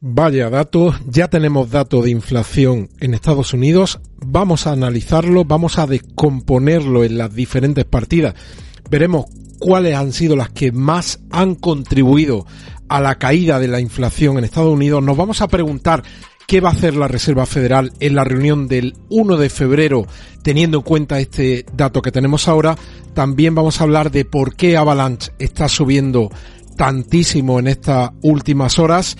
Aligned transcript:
Vaya 0.00 0.48
datos, 0.48 0.94
ya 1.08 1.26
tenemos 1.26 1.72
datos 1.72 2.04
de 2.04 2.10
inflación 2.10 2.88
en 3.00 3.14
Estados 3.14 3.52
Unidos, 3.52 3.98
vamos 4.24 4.68
a 4.68 4.72
analizarlo, 4.72 5.44
vamos 5.44 5.76
a 5.76 5.88
descomponerlo 5.88 7.02
en 7.02 7.18
las 7.18 7.34
diferentes 7.34 7.84
partidas, 7.84 8.34
veremos 8.88 9.26
cuáles 9.58 9.96
han 9.96 10.12
sido 10.12 10.36
las 10.36 10.50
que 10.50 10.70
más 10.70 11.18
han 11.32 11.56
contribuido 11.56 12.46
a 12.88 13.00
la 13.00 13.16
caída 13.16 13.58
de 13.58 13.66
la 13.66 13.80
inflación 13.80 14.38
en 14.38 14.44
Estados 14.44 14.72
Unidos, 14.72 15.02
nos 15.02 15.16
vamos 15.16 15.40
a 15.40 15.48
preguntar 15.48 16.04
qué 16.46 16.60
va 16.60 16.68
a 16.68 16.74
hacer 16.74 16.94
la 16.94 17.08
Reserva 17.08 17.44
Federal 17.44 17.92
en 17.98 18.14
la 18.14 18.22
reunión 18.22 18.68
del 18.68 18.94
1 19.08 19.36
de 19.36 19.50
febrero, 19.50 20.06
teniendo 20.42 20.76
en 20.76 20.84
cuenta 20.84 21.18
este 21.18 21.66
dato 21.74 22.02
que 22.02 22.12
tenemos 22.12 22.46
ahora, 22.46 22.78
también 23.14 23.56
vamos 23.56 23.80
a 23.80 23.82
hablar 23.82 24.12
de 24.12 24.24
por 24.24 24.54
qué 24.54 24.76
Avalanche 24.76 25.32
está 25.40 25.68
subiendo 25.68 26.30
tantísimo 26.76 27.58
en 27.58 27.66
estas 27.66 28.12
últimas 28.22 28.78
horas, 28.78 29.16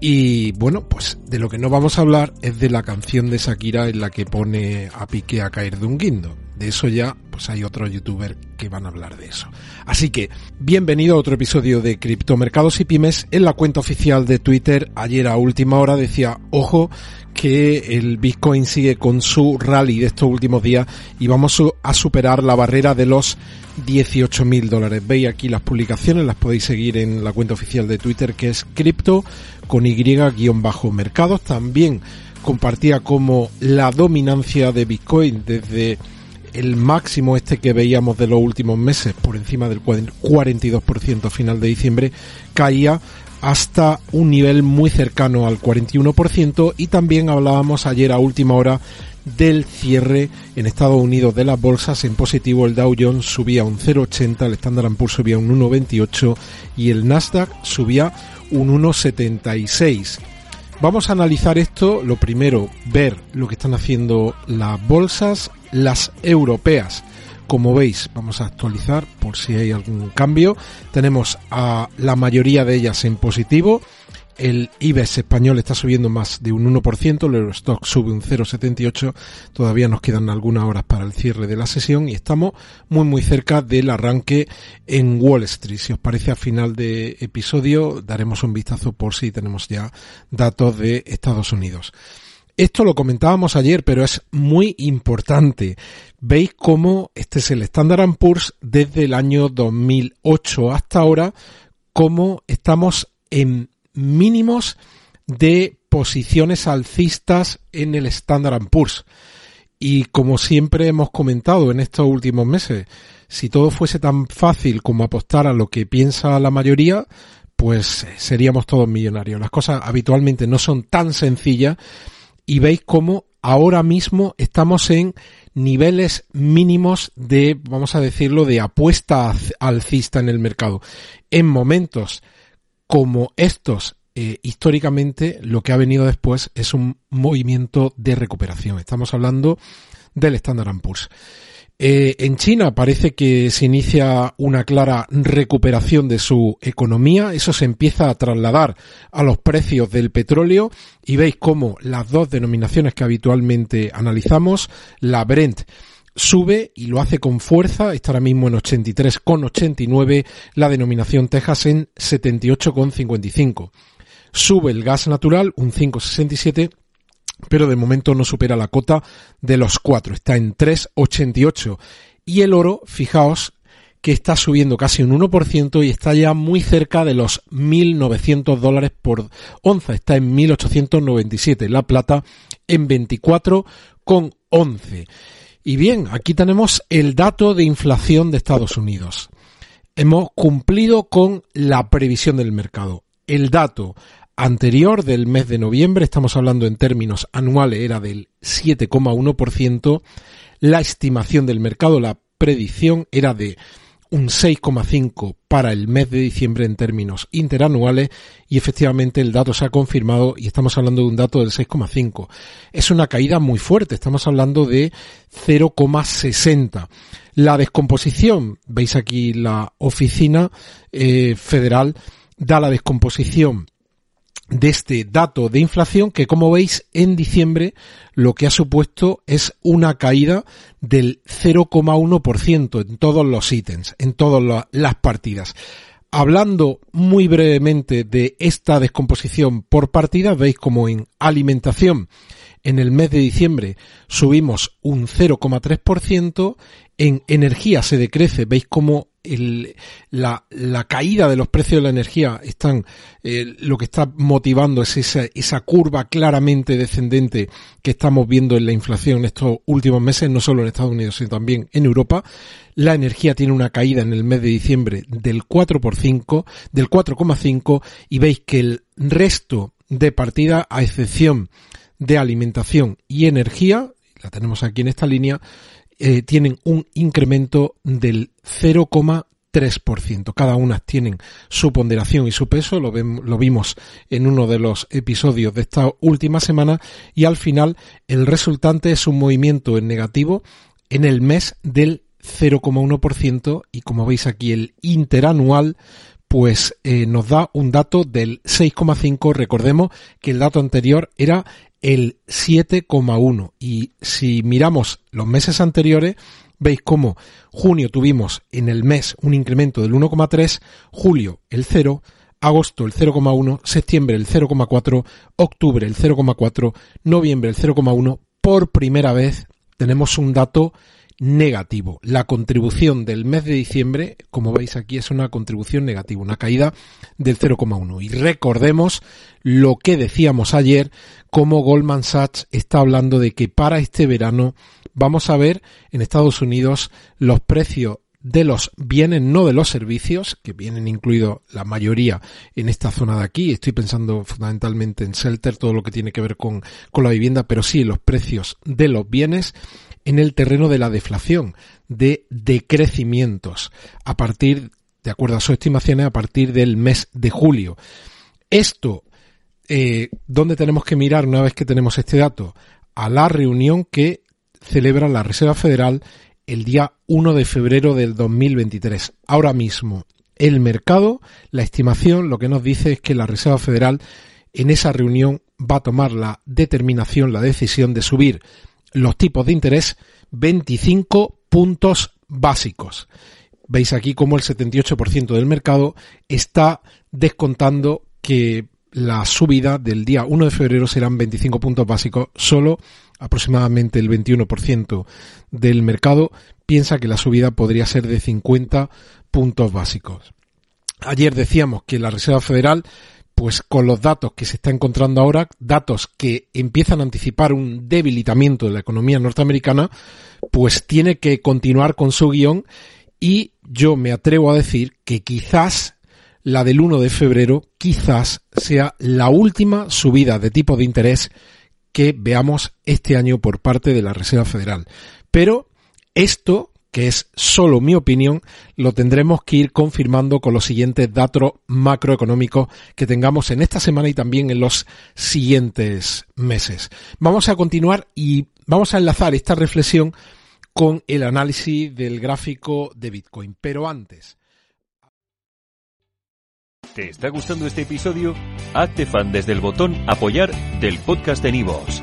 y 0.00 0.52
bueno, 0.52 0.88
pues 0.88 1.18
de 1.26 1.38
lo 1.38 1.48
que 1.48 1.58
no 1.58 1.68
vamos 1.68 1.98
a 1.98 2.02
hablar 2.02 2.32
es 2.40 2.58
de 2.58 2.70
la 2.70 2.82
canción 2.82 3.28
de 3.28 3.38
Shakira 3.38 3.88
en 3.88 4.00
la 4.00 4.10
que 4.10 4.24
pone 4.24 4.88
a 4.94 5.06
Piqué 5.06 5.42
a 5.42 5.50
caer 5.50 5.78
de 5.78 5.86
un 5.86 5.98
guindo. 5.98 6.36
De 6.56 6.68
eso 6.68 6.88
ya, 6.88 7.16
pues 7.30 7.48
hay 7.50 7.64
otros 7.64 7.90
youtubers 7.90 8.36
que 8.56 8.68
van 8.68 8.86
a 8.86 8.88
hablar 8.88 9.16
de 9.16 9.26
eso. 9.26 9.48
Así 9.86 10.10
que, 10.10 10.30
bienvenido 10.58 11.16
a 11.16 11.18
otro 11.18 11.34
episodio 11.34 11.80
de 11.80 11.98
Criptomercados 11.98 12.80
y 12.80 12.84
Pymes. 12.84 13.26
En 13.30 13.44
la 13.44 13.52
cuenta 13.52 13.80
oficial 13.80 14.26
de 14.26 14.38
Twitter, 14.38 14.90
ayer 14.94 15.26
a 15.26 15.36
última 15.36 15.78
hora 15.78 15.96
decía, 15.96 16.38
ojo, 16.50 16.90
que 17.40 17.96
el 17.96 18.18
Bitcoin 18.18 18.66
sigue 18.66 18.96
con 18.96 19.22
su 19.22 19.56
rally 19.58 19.98
de 19.98 20.08
estos 20.08 20.28
últimos 20.28 20.62
días 20.62 20.86
y 21.18 21.26
vamos 21.26 21.62
a 21.82 21.94
superar 21.94 22.42
la 22.42 22.54
barrera 22.54 22.94
de 22.94 23.06
los 23.06 23.38
18 23.86 24.44
mil 24.44 24.68
dólares. 24.68 25.02
Veis 25.06 25.26
aquí 25.26 25.48
las 25.48 25.62
publicaciones, 25.62 26.26
las 26.26 26.36
podéis 26.36 26.64
seguir 26.64 26.98
en 26.98 27.24
la 27.24 27.32
cuenta 27.32 27.54
oficial 27.54 27.88
de 27.88 27.96
Twitter 27.96 28.34
que 28.34 28.50
es 28.50 28.66
cripto 28.74 29.24
con 29.66 29.86
Y-mercados. 29.86 31.40
También 31.40 32.02
compartía 32.42 33.00
como 33.00 33.50
la 33.60 33.90
dominancia 33.90 34.70
de 34.70 34.84
Bitcoin 34.84 35.42
desde 35.46 35.96
el 36.52 36.76
máximo 36.76 37.38
este 37.38 37.56
que 37.56 37.72
veíamos 37.72 38.18
de 38.18 38.26
los 38.26 38.38
últimos 38.38 38.76
meses 38.76 39.14
por 39.14 39.34
encima 39.36 39.70
del 39.70 39.82
42% 39.82 41.24
a 41.24 41.30
final 41.30 41.58
de 41.58 41.68
diciembre 41.68 42.12
caía 42.52 43.00
hasta 43.40 44.00
un 44.12 44.30
nivel 44.30 44.62
muy 44.62 44.90
cercano 44.90 45.46
al 45.46 45.60
41% 45.60 46.74
y 46.76 46.88
también 46.88 47.28
hablábamos 47.30 47.86
ayer 47.86 48.12
a 48.12 48.18
última 48.18 48.54
hora 48.54 48.80
del 49.24 49.64
cierre 49.64 50.28
en 50.56 50.66
Estados 50.66 51.00
Unidos 51.00 51.34
de 51.34 51.44
las 51.44 51.60
bolsas. 51.60 52.04
En 52.04 52.14
positivo 52.14 52.66
el 52.66 52.74
Dow 52.74 52.94
Jones 52.98 53.26
subía 53.26 53.64
un 53.64 53.78
0,80 53.78 54.46
el 54.46 54.54
Standard 54.54 54.92
Poor's 54.94 55.12
subía 55.14 55.38
un 55.38 55.48
1,28 55.48 56.36
y 56.76 56.90
el 56.90 57.06
Nasdaq 57.06 57.48
subía 57.62 58.12
un 58.50 58.82
1,76 58.82 60.20
Vamos 60.82 61.10
a 61.10 61.12
analizar 61.12 61.58
esto, 61.58 62.02
lo 62.02 62.16
primero, 62.16 62.70
ver 62.86 63.14
lo 63.34 63.46
que 63.48 63.54
están 63.54 63.74
haciendo 63.74 64.34
las 64.46 64.80
bolsas, 64.88 65.50
las 65.72 66.10
europeas. 66.22 67.04
Como 67.50 67.74
veis, 67.74 68.08
vamos 68.14 68.40
a 68.40 68.46
actualizar 68.46 69.04
por 69.18 69.36
si 69.36 69.56
hay 69.56 69.72
algún 69.72 70.10
cambio. 70.10 70.56
Tenemos 70.92 71.36
a 71.50 71.88
la 71.98 72.14
mayoría 72.14 72.64
de 72.64 72.76
ellas 72.76 73.04
en 73.04 73.16
positivo. 73.16 73.82
El 74.38 74.70
IBEX 74.78 75.18
español 75.18 75.58
está 75.58 75.74
subiendo 75.74 76.08
más 76.08 76.44
de 76.44 76.52
un 76.52 76.72
1%, 76.72 77.26
el 77.26 77.34
Eurostock 77.34 77.84
sube 77.84 78.12
un 78.12 78.22
0,78%, 78.22 79.14
todavía 79.52 79.88
nos 79.88 80.00
quedan 80.00 80.30
algunas 80.30 80.62
horas 80.62 80.84
para 80.84 81.04
el 81.04 81.12
cierre 81.12 81.48
de 81.48 81.56
la 81.56 81.66
sesión 81.66 82.08
y 82.08 82.12
estamos 82.12 82.52
muy 82.88 83.04
muy 83.04 83.20
cerca 83.20 83.62
del 83.62 83.90
arranque 83.90 84.46
en 84.86 85.20
Wall 85.20 85.42
Street. 85.42 85.80
Si 85.80 85.92
os 85.92 85.98
parece 85.98 86.30
a 86.30 86.36
final 86.36 86.76
de 86.76 87.16
episodio 87.18 88.00
daremos 88.00 88.44
un 88.44 88.52
vistazo 88.52 88.92
por 88.92 89.12
si 89.12 89.32
tenemos 89.32 89.66
ya 89.66 89.92
datos 90.30 90.78
de 90.78 91.02
Estados 91.04 91.52
Unidos. 91.52 91.92
Esto 92.60 92.84
lo 92.84 92.94
comentábamos 92.94 93.56
ayer, 93.56 93.84
pero 93.84 94.04
es 94.04 94.20
muy 94.32 94.74
importante. 94.76 95.76
Veis 96.20 96.52
cómo 96.54 97.10
este 97.14 97.38
es 97.38 97.50
el 97.52 97.62
Standard 97.62 98.16
Poor's 98.18 98.54
desde 98.60 99.04
el 99.04 99.14
año 99.14 99.48
2008 99.48 100.70
hasta 100.70 100.98
ahora, 100.98 101.32
cómo 101.94 102.42
estamos 102.46 103.08
en 103.30 103.70
mínimos 103.94 104.76
de 105.26 105.78
posiciones 105.88 106.66
alcistas 106.66 107.60
en 107.72 107.94
el 107.94 108.04
Standard 108.04 108.68
Poor's. 108.68 109.06
Y 109.78 110.04
como 110.04 110.36
siempre 110.36 110.86
hemos 110.86 111.10
comentado 111.10 111.70
en 111.70 111.80
estos 111.80 112.06
últimos 112.06 112.46
meses, 112.46 112.86
si 113.26 113.48
todo 113.48 113.70
fuese 113.70 113.98
tan 113.98 114.26
fácil 114.26 114.82
como 114.82 115.04
apostar 115.04 115.46
a 115.46 115.54
lo 115.54 115.68
que 115.68 115.86
piensa 115.86 116.38
la 116.38 116.50
mayoría, 116.50 117.06
pues 117.56 118.06
seríamos 118.18 118.66
todos 118.66 118.86
millonarios. 118.86 119.40
Las 119.40 119.48
cosas 119.48 119.80
habitualmente 119.82 120.46
no 120.46 120.58
son 120.58 120.82
tan 120.82 121.14
sencillas 121.14 121.78
y 122.50 122.58
veis 122.58 122.82
cómo 122.84 123.26
ahora 123.42 123.84
mismo 123.84 124.34
estamos 124.36 124.90
en 124.90 125.14
niveles 125.54 126.24
mínimos 126.32 127.12
de, 127.14 127.56
vamos 127.62 127.94
a 127.94 128.00
decirlo, 128.00 128.44
de 128.44 128.58
apuesta 128.58 129.32
alcista 129.60 130.18
en 130.18 130.28
el 130.28 130.40
mercado. 130.40 130.82
En 131.30 131.46
momentos 131.46 132.24
como 132.88 133.32
estos, 133.36 133.94
eh, 134.16 134.38
históricamente 134.42 135.38
lo 135.44 135.62
que 135.62 135.70
ha 135.70 135.76
venido 135.76 136.06
después 136.06 136.50
es 136.56 136.74
un 136.74 136.98
movimiento 137.08 137.94
de 137.96 138.16
recuperación. 138.16 138.80
Estamos 138.80 139.14
hablando 139.14 139.56
del 140.14 140.34
Standard 140.34 140.80
Poor's. 140.80 141.08
Eh, 141.82 142.26
en 142.26 142.36
China 142.36 142.74
parece 142.74 143.14
que 143.14 143.50
se 143.50 143.64
inicia 143.64 144.34
una 144.36 144.64
clara 144.64 145.06
recuperación 145.08 146.08
de 146.08 146.18
su 146.18 146.58
economía. 146.60 147.32
Eso 147.32 147.54
se 147.54 147.64
empieza 147.64 148.10
a 148.10 148.14
trasladar 148.16 148.76
a 149.10 149.22
los 149.22 149.38
precios 149.38 149.90
del 149.90 150.10
petróleo 150.10 150.70
y 151.02 151.16
veis 151.16 151.36
cómo 151.38 151.78
las 151.80 152.10
dos 152.10 152.28
denominaciones 152.28 152.92
que 152.92 153.04
habitualmente 153.04 153.90
analizamos, 153.94 154.68
la 154.98 155.24
Brent 155.24 155.62
sube 156.14 156.70
y 156.74 156.88
lo 156.88 157.00
hace 157.00 157.16
con 157.16 157.40
fuerza, 157.40 157.94
está 157.94 158.10
ahora 158.10 158.20
mismo 158.20 158.48
en 158.48 158.56
83,89, 158.56 160.26
la 160.56 160.68
denominación 160.68 161.28
Texas 161.28 161.64
en 161.64 161.88
78,55. 161.94 163.70
Sube 164.32 164.70
el 164.70 164.84
gas 164.84 165.08
natural 165.08 165.54
un 165.56 165.72
5,67, 165.72 166.72
pero 167.48 167.66
de 167.66 167.76
momento 167.76 168.14
no 168.14 168.24
supera 168.24 168.56
la 168.56 168.68
cota 168.68 169.02
de 169.40 169.56
los 169.56 169.78
4, 169.78 170.14
está 170.14 170.36
en 170.36 170.56
3,88. 170.56 171.78
Y 172.24 172.42
el 172.42 172.52
oro, 172.52 172.82
fijaos, 172.84 173.54
que 174.00 174.12
está 174.12 174.36
subiendo 174.36 174.76
casi 174.76 175.02
un 175.02 175.18
1% 175.18 175.84
y 175.84 175.90
está 175.90 176.14
ya 176.14 176.32
muy 176.32 176.60
cerca 176.60 177.04
de 177.04 177.14
los 177.14 177.42
1.900 177.50 178.58
dólares 178.58 178.92
por 179.00 179.28
onza, 179.62 179.94
está 179.94 180.14
en 180.16 180.36
1.897. 180.36 181.68
La 181.68 181.82
plata 181.82 182.24
en 182.66 182.88
24,11. 182.88 185.06
Y 185.62 185.76
bien, 185.76 186.08
aquí 186.10 186.32
tenemos 186.34 186.82
el 186.88 187.14
dato 187.14 187.52
de 187.54 187.62
inflación 187.64 188.30
de 188.30 188.38
Estados 188.38 188.78
Unidos. 188.78 189.28
Hemos 189.94 190.30
cumplido 190.34 191.04
con 191.04 191.42
la 191.52 191.90
previsión 191.90 192.38
del 192.38 192.52
mercado. 192.52 193.04
El 193.26 193.50
dato 193.50 193.94
anterior 194.40 195.04
del 195.04 195.26
mes 195.26 195.48
de 195.48 195.58
noviembre, 195.58 196.04
estamos 196.04 196.34
hablando 196.34 196.66
en 196.66 196.76
términos 196.76 197.28
anuales, 197.30 197.80
era 197.80 198.00
del 198.00 198.28
7,1%. 198.40 200.02
La 200.60 200.80
estimación 200.80 201.44
del 201.44 201.60
mercado, 201.60 202.00
la 202.00 202.18
predicción 202.38 203.06
era 203.12 203.34
de 203.34 203.58
un 204.08 204.28
6,5 204.28 205.36
para 205.46 205.72
el 205.72 205.88
mes 205.88 206.10
de 206.10 206.18
diciembre 206.18 206.64
en 206.64 206.76
términos 206.76 207.28
interanuales 207.30 208.08
y 208.48 208.56
efectivamente 208.56 209.20
el 209.20 209.30
dato 209.30 209.52
se 209.52 209.66
ha 209.66 209.70
confirmado 209.70 210.34
y 210.36 210.46
estamos 210.46 210.76
hablando 210.78 211.02
de 211.02 211.08
un 211.08 211.16
dato 211.16 211.40
del 211.40 211.50
6,5. 211.50 212.28
Es 212.72 212.90
una 212.90 213.08
caída 213.08 213.40
muy 213.40 213.58
fuerte, 213.58 213.94
estamos 213.94 214.26
hablando 214.26 214.64
de 214.64 214.90
0,60. 215.46 216.88
La 217.34 217.58
descomposición, 217.58 218.58
veis 218.66 218.96
aquí 218.96 219.34
la 219.34 219.74
oficina 219.76 220.50
eh, 220.92 221.34
federal, 221.36 221.94
da 222.38 222.58
la 222.58 222.70
descomposición 222.70 223.66
de 224.50 224.68
este 224.68 225.04
dato 225.04 225.48
de 225.48 225.60
inflación 225.60 226.10
que 226.10 226.26
como 226.26 226.50
veis 226.50 226.86
en 226.92 227.16
diciembre 227.16 227.74
lo 228.14 228.34
que 228.34 228.46
ha 228.46 228.50
supuesto 228.50 229.22
es 229.26 229.54
una 229.62 229.96
caída 229.96 230.44
del 230.80 231.22
0,1% 231.24 232.86
en 232.88 232.96
todos 232.98 233.24
los 233.24 233.52
ítems, 233.52 233.94
en 233.98 234.12
todas 234.12 234.66
las 234.72 234.94
partidas. 234.96 235.54
Hablando 236.10 236.80
muy 236.90 237.28
brevemente 237.28 238.02
de 238.02 238.36
esta 238.40 238.80
descomposición 238.80 239.62
por 239.62 239.92
partidas, 239.92 240.36
veis 240.36 240.56
como 240.56 240.88
en 240.88 241.06
alimentación 241.20 242.08
en 242.62 242.78
el 242.78 242.90
mes 242.90 243.10
de 243.10 243.18
diciembre 243.18 243.76
subimos 244.08 244.76
un 244.82 245.06
0,3%, 245.06 246.56
en 246.98 247.22
energía 247.26 247.82
se 247.82 247.96
decrece, 247.96 248.44
veis 248.44 248.66
como 248.66 249.08
el, 249.22 249.76
la, 250.10 250.44
la, 250.50 250.84
caída 250.84 251.28
de 251.28 251.36
los 251.36 251.48
precios 251.48 251.78
de 251.78 251.82
la 251.82 251.90
energía 251.90 252.40
están, 252.42 252.84
eh, 253.22 253.54
lo 253.58 253.76
que 253.76 253.84
está 253.84 254.10
motivando 254.16 254.82
es 254.82 254.96
esa, 254.96 255.26
esa 255.34 255.60
curva 255.60 256.08
claramente 256.08 256.76
descendente 256.76 257.48
que 257.82 257.92
estamos 257.92 258.26
viendo 258.26 258.56
en 258.56 258.66
la 258.66 258.72
inflación 258.72 259.18
en 259.18 259.24
estos 259.26 259.58
últimos 259.66 260.00
meses, 260.00 260.30
no 260.30 260.40
solo 260.40 260.62
en 260.62 260.68
Estados 260.68 260.92
Unidos, 260.92 261.16
sino 261.16 261.30
también 261.30 261.68
en 261.72 261.84
Europa. 261.84 262.24
La 262.74 262.94
energía 262.94 263.34
tiene 263.34 263.52
una 263.52 263.70
caída 263.70 264.02
en 264.02 264.12
el 264.12 264.24
mes 264.24 264.40
de 264.42 264.48
diciembre 264.48 265.04
del 265.08 265.44
4 265.44 265.80
por 265.80 265.96
5, 265.96 266.46
del 266.72 266.88
4,5 266.88 267.82
y 268.08 268.18
veis 268.18 268.40
que 268.40 268.60
el 268.60 268.84
resto 268.96 269.74
de 269.88 270.12
partida, 270.12 270.66
a 270.70 270.82
excepción 270.82 271.50
de 271.98 272.16
alimentación 272.16 272.96
y 273.06 273.26
energía, 273.26 273.92
la 274.22 274.30
tenemos 274.30 274.62
aquí 274.62 274.80
en 274.80 274.88
esta 274.88 275.06
línea, 275.06 275.40
eh, 276.00 276.22
tienen 276.22 276.58
un 276.64 276.86
incremento 276.94 277.76
del 277.84 278.30
0,3%. 278.42 280.32
Cada 280.34 280.56
una 280.56 280.78
tienen 280.80 281.18
su 281.48 281.72
ponderación 281.72 282.26
y 282.26 282.32
su 282.32 282.48
peso, 282.48 282.80
lo, 282.80 282.90
lo 282.90 283.38
vimos 283.38 283.76
en 284.08 284.26
uno 284.26 284.46
de 284.46 284.58
los 284.58 284.86
episodios 284.90 285.54
de 285.54 285.60
esta 285.60 285.88
última 286.00 286.40
semana, 286.40 286.80
y 287.14 287.26
al 287.26 287.36
final 287.36 287.76
el 288.08 288.26
resultante 288.26 288.90
es 288.90 289.06
un 289.06 289.18
movimiento 289.18 289.78
en 289.78 289.86
negativo 289.86 290.42
en 290.88 291.04
el 291.04 291.20
mes 291.20 291.56
del 291.62 292.02
0,1% 292.22 293.62
y 293.72 293.80
como 293.82 294.06
veis 294.06 294.26
aquí 294.26 294.52
el 294.52 294.74
interanual 294.82 295.76
pues 296.28 296.76
eh, 296.84 297.06
nos 297.06 297.28
da 297.28 297.50
un 297.54 297.72
dato 297.72 298.04
del 298.04 298.40
6,5. 298.44 299.32
Recordemos 299.34 299.90
que 300.20 300.30
el 300.30 300.38
dato 300.38 300.60
anterior 300.60 301.10
era 301.16 301.44
el 301.80 302.18
7,1 302.26 303.52
y 303.58 303.92
si 304.00 304.42
miramos 304.42 305.00
los 305.10 305.26
meses 305.26 305.60
anteriores 305.60 306.16
veis 306.58 306.80
como 306.82 307.16
junio 307.50 307.88
tuvimos 307.88 308.42
en 308.52 308.68
el 308.68 308.84
mes 308.84 309.16
un 309.22 309.34
incremento 309.34 309.80
del 309.82 309.92
1,3, 309.92 310.60
julio 310.92 311.40
el 311.48 311.64
0, 311.64 312.02
agosto 312.40 312.86
el 312.86 312.92
0,1, 312.92 313.60
septiembre 313.64 314.16
el 314.16 314.26
0,4, 314.26 315.04
octubre 315.36 315.86
el 315.86 315.96
0,4, 315.96 316.74
noviembre 317.02 317.50
el 317.50 317.56
0,1. 317.56 318.20
Por 318.40 318.70
primera 318.70 319.12
vez 319.12 319.46
tenemos 319.76 320.18
un 320.18 320.32
dato 320.32 320.72
negativo. 321.20 322.00
La 322.02 322.24
contribución 322.24 323.04
del 323.04 323.26
mes 323.26 323.44
de 323.44 323.52
diciembre, 323.52 324.16
como 324.30 324.52
veis 324.52 324.74
aquí, 324.74 324.96
es 324.96 325.10
una 325.10 325.28
contribución 325.28 325.84
negativa, 325.84 326.22
una 326.22 326.38
caída 326.38 326.72
del 327.18 327.38
0,1. 327.38 328.02
Y 328.02 328.08
recordemos 328.08 329.02
lo 329.42 329.76
que 329.76 329.98
decíamos 329.98 330.54
ayer, 330.54 330.90
como 331.30 331.62
Goldman 331.62 332.02
Sachs 332.02 332.48
está 332.50 332.80
hablando 332.80 333.18
de 333.18 333.32
que 333.32 333.48
para 333.48 333.78
este 333.78 334.06
verano 334.06 334.54
vamos 334.94 335.28
a 335.28 335.36
ver 335.36 335.62
en 335.92 336.00
Estados 336.00 336.40
Unidos 336.40 336.90
los 337.18 337.40
precios 337.40 337.98
de 338.22 338.44
los 338.44 338.70
bienes, 338.76 339.22
no 339.22 339.46
de 339.46 339.52
los 339.52 339.68
servicios, 339.68 340.38
que 340.42 340.52
vienen 340.52 340.88
incluidos 340.88 341.40
la 341.52 341.64
mayoría 341.64 342.20
en 342.54 342.70
esta 342.70 342.90
zona 342.90 343.18
de 343.18 343.24
aquí. 343.24 343.50
Estoy 343.50 343.72
pensando 343.72 344.24
fundamentalmente 344.24 345.04
en 345.04 345.12
Shelter, 345.12 345.56
todo 345.56 345.74
lo 345.74 345.82
que 345.82 345.90
tiene 345.90 346.12
que 346.12 346.20
ver 346.20 346.36
con, 346.36 346.62
con 346.90 347.04
la 347.04 347.10
vivienda, 347.10 347.44
pero 347.44 347.62
sí 347.62 347.84
los 347.84 347.98
precios 347.98 348.56
de 348.64 348.88
los 348.88 349.08
bienes 349.08 349.54
en 350.04 350.18
el 350.18 350.34
terreno 350.34 350.68
de 350.68 350.78
la 350.78 350.90
deflación, 350.90 351.54
de 351.88 352.26
decrecimientos, 352.30 353.72
a 354.04 354.16
partir, 354.16 354.70
de 355.02 355.10
acuerdo 355.10 355.36
a 355.36 355.40
sus 355.40 355.54
estimaciones, 355.54 356.06
a 356.06 356.12
partir 356.12 356.52
del 356.52 356.76
mes 356.76 357.08
de 357.12 357.30
julio. 357.30 357.76
Esto, 358.48 359.04
eh, 359.68 360.10
¿dónde 360.26 360.56
tenemos 360.56 360.84
que 360.84 360.96
mirar 360.96 361.26
una 361.26 361.42
vez 361.42 361.54
que 361.54 361.64
tenemos 361.64 361.98
este 361.98 362.18
dato? 362.18 362.54
A 362.94 363.08
la 363.08 363.28
reunión 363.28 363.84
que 363.84 364.22
celebra 364.60 365.08
la 365.08 365.22
Reserva 365.22 365.54
Federal 365.54 366.02
el 366.46 366.64
día 366.64 366.92
1 367.06 367.34
de 367.34 367.44
febrero 367.44 367.94
del 367.94 368.14
2023. 368.14 369.12
Ahora 369.26 369.52
mismo, 369.52 370.04
el 370.36 370.58
mercado, 370.58 371.20
la 371.50 371.62
estimación, 371.62 372.28
lo 372.28 372.38
que 372.38 372.48
nos 372.48 372.62
dice 372.62 372.92
es 372.92 373.00
que 373.00 373.14
la 373.14 373.26
Reserva 373.26 373.58
Federal 373.58 374.00
en 374.52 374.70
esa 374.70 374.92
reunión 374.92 375.42
va 375.60 375.76
a 375.76 375.82
tomar 375.82 376.12
la 376.12 376.40
determinación, 376.46 377.32
la 377.32 377.40
decisión 377.40 377.94
de 377.94 378.02
subir 378.02 378.40
los 378.92 379.16
tipos 379.16 379.46
de 379.46 379.52
interés 379.52 379.96
25 380.30 381.40
puntos 381.48 382.14
básicos. 382.28 383.08
Veis 383.68 383.92
aquí 383.92 384.14
cómo 384.14 384.36
el 384.36 384.42
78% 384.42 385.34
del 385.34 385.46
mercado 385.46 385.94
está 386.28 386.80
descontando 387.10 388.02
que 388.20 388.66
la 388.92 389.24
subida 389.24 389.78
del 389.78 390.04
día 390.04 390.24
1 390.24 390.44
de 390.44 390.50
febrero 390.50 390.86
serán 390.86 391.16
25 391.18 391.60
puntos 391.60 391.86
básicos. 391.86 392.28
Solo 392.34 392.78
aproximadamente 393.18 393.98
el 393.98 394.08
21% 394.10 395.06
del 395.50 395.82
mercado 395.82 396.32
piensa 396.66 396.98
que 396.98 397.08
la 397.08 397.16
subida 397.16 397.52
podría 397.52 397.86
ser 397.86 398.06
de 398.06 398.18
50 398.18 398.90
puntos 399.30 399.72
básicos. 399.72 400.34
Ayer 401.00 401.34
decíamos 401.34 401.82
que 401.84 401.98
la 401.98 402.10
Reserva 402.10 402.40
Federal 402.40 402.84
pues 403.40 403.62
con 403.62 403.86
los 403.86 404.02
datos 404.02 404.34
que 404.34 404.44
se 404.44 404.56
está 404.56 404.68
encontrando 404.68 405.22
ahora, 405.22 405.48
datos 405.58 406.10
que 406.18 406.50
empiezan 406.52 407.00
a 407.00 407.04
anticipar 407.04 407.54
un 407.54 407.88
debilitamiento 407.88 408.66
de 408.66 408.72
la 408.72 408.80
economía 408.80 409.18
norteamericana, 409.18 409.90
pues 410.50 410.86
tiene 410.86 411.18
que 411.18 411.40
continuar 411.40 411.94
con 411.94 412.12
su 412.12 412.28
guion 412.28 412.66
y 413.18 413.52
yo 413.62 413.96
me 413.96 414.12
atrevo 414.12 414.50
a 414.50 414.56
decir 414.56 414.98
que 415.06 415.22
quizás 415.22 415.94
la 416.42 416.64
del 416.64 416.82
1 416.82 417.00
de 417.00 417.08
febrero 417.08 417.64
quizás 417.78 418.42
sea 418.54 418.94
la 418.98 419.30
última 419.30 419.88
subida 419.88 420.38
de 420.38 420.50
tipo 420.50 420.76
de 420.76 420.84
interés 420.84 421.30
que 421.92 422.14
veamos 422.14 422.74
este 422.84 423.16
año 423.16 423.38
por 423.38 423.60
parte 423.60 423.94
de 423.94 424.02
la 424.02 424.12
Reserva 424.12 424.44
Federal. 424.44 424.84
Pero 425.30 425.70
esto 426.14 426.69
que 426.90 427.06
es 427.06 427.30
solo 427.34 427.80
mi 427.80 427.94
opinión, 427.94 428.42
lo 428.76 428.92
tendremos 428.92 429.42
que 429.44 429.56
ir 429.56 429.72
confirmando 429.72 430.40
con 430.40 430.54
los 430.54 430.64
siguientes 430.64 431.12
datos 431.12 431.52
macroeconómicos 431.66 432.68
que 432.94 433.06
tengamos 433.06 433.50
en 433.50 433.62
esta 433.62 433.80
semana 433.80 434.08
y 434.08 434.14
también 434.14 434.50
en 434.50 434.60
los 434.60 434.86
siguientes 435.14 436.24
meses. 436.34 436.90
Vamos 437.18 437.48
a 437.48 437.56
continuar 437.56 438.08
y 438.14 438.46
vamos 438.66 438.94
a 438.94 438.98
enlazar 438.98 439.34
esta 439.34 439.54
reflexión 439.54 440.14
con 440.72 441.02
el 441.06 441.22
análisis 441.22 441.94
del 441.94 442.20
gráfico 442.20 442.90
de 442.94 443.10
Bitcoin. 443.10 443.56
Pero 443.60 443.88
antes. 443.88 444.38
¿Te 446.94 447.10
está 447.10 447.28
gustando 447.28 447.66
este 447.66 447.82
episodio? 447.82 448.34
Hazte 448.74 449.06
fan 449.06 449.30
desde 449.30 449.52
el 449.52 449.60
botón 449.60 449.94
apoyar 450.08 450.50
del 450.80 450.98
podcast 450.98 451.42
de 451.42 451.52
Nivos. 451.52 452.02